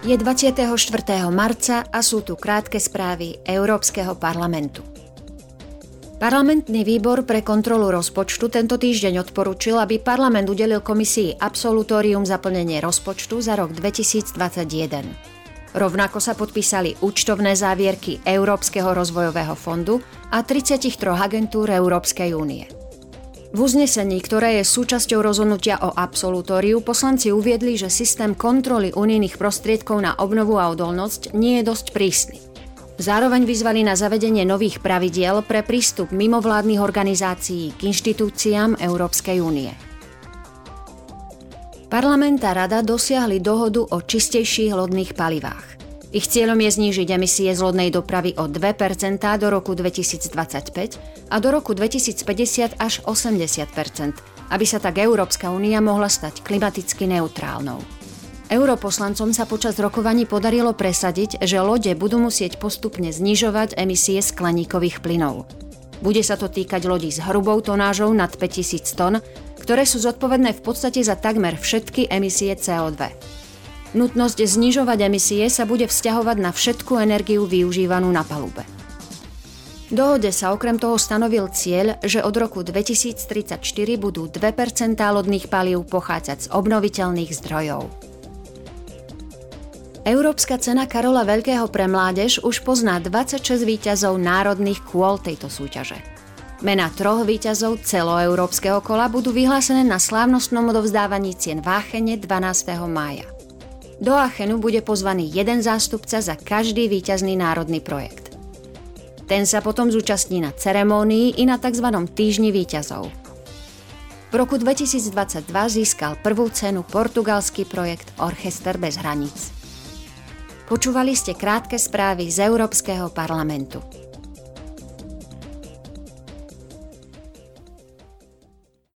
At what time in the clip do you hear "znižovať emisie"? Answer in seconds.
63.14-64.18, 74.46-75.50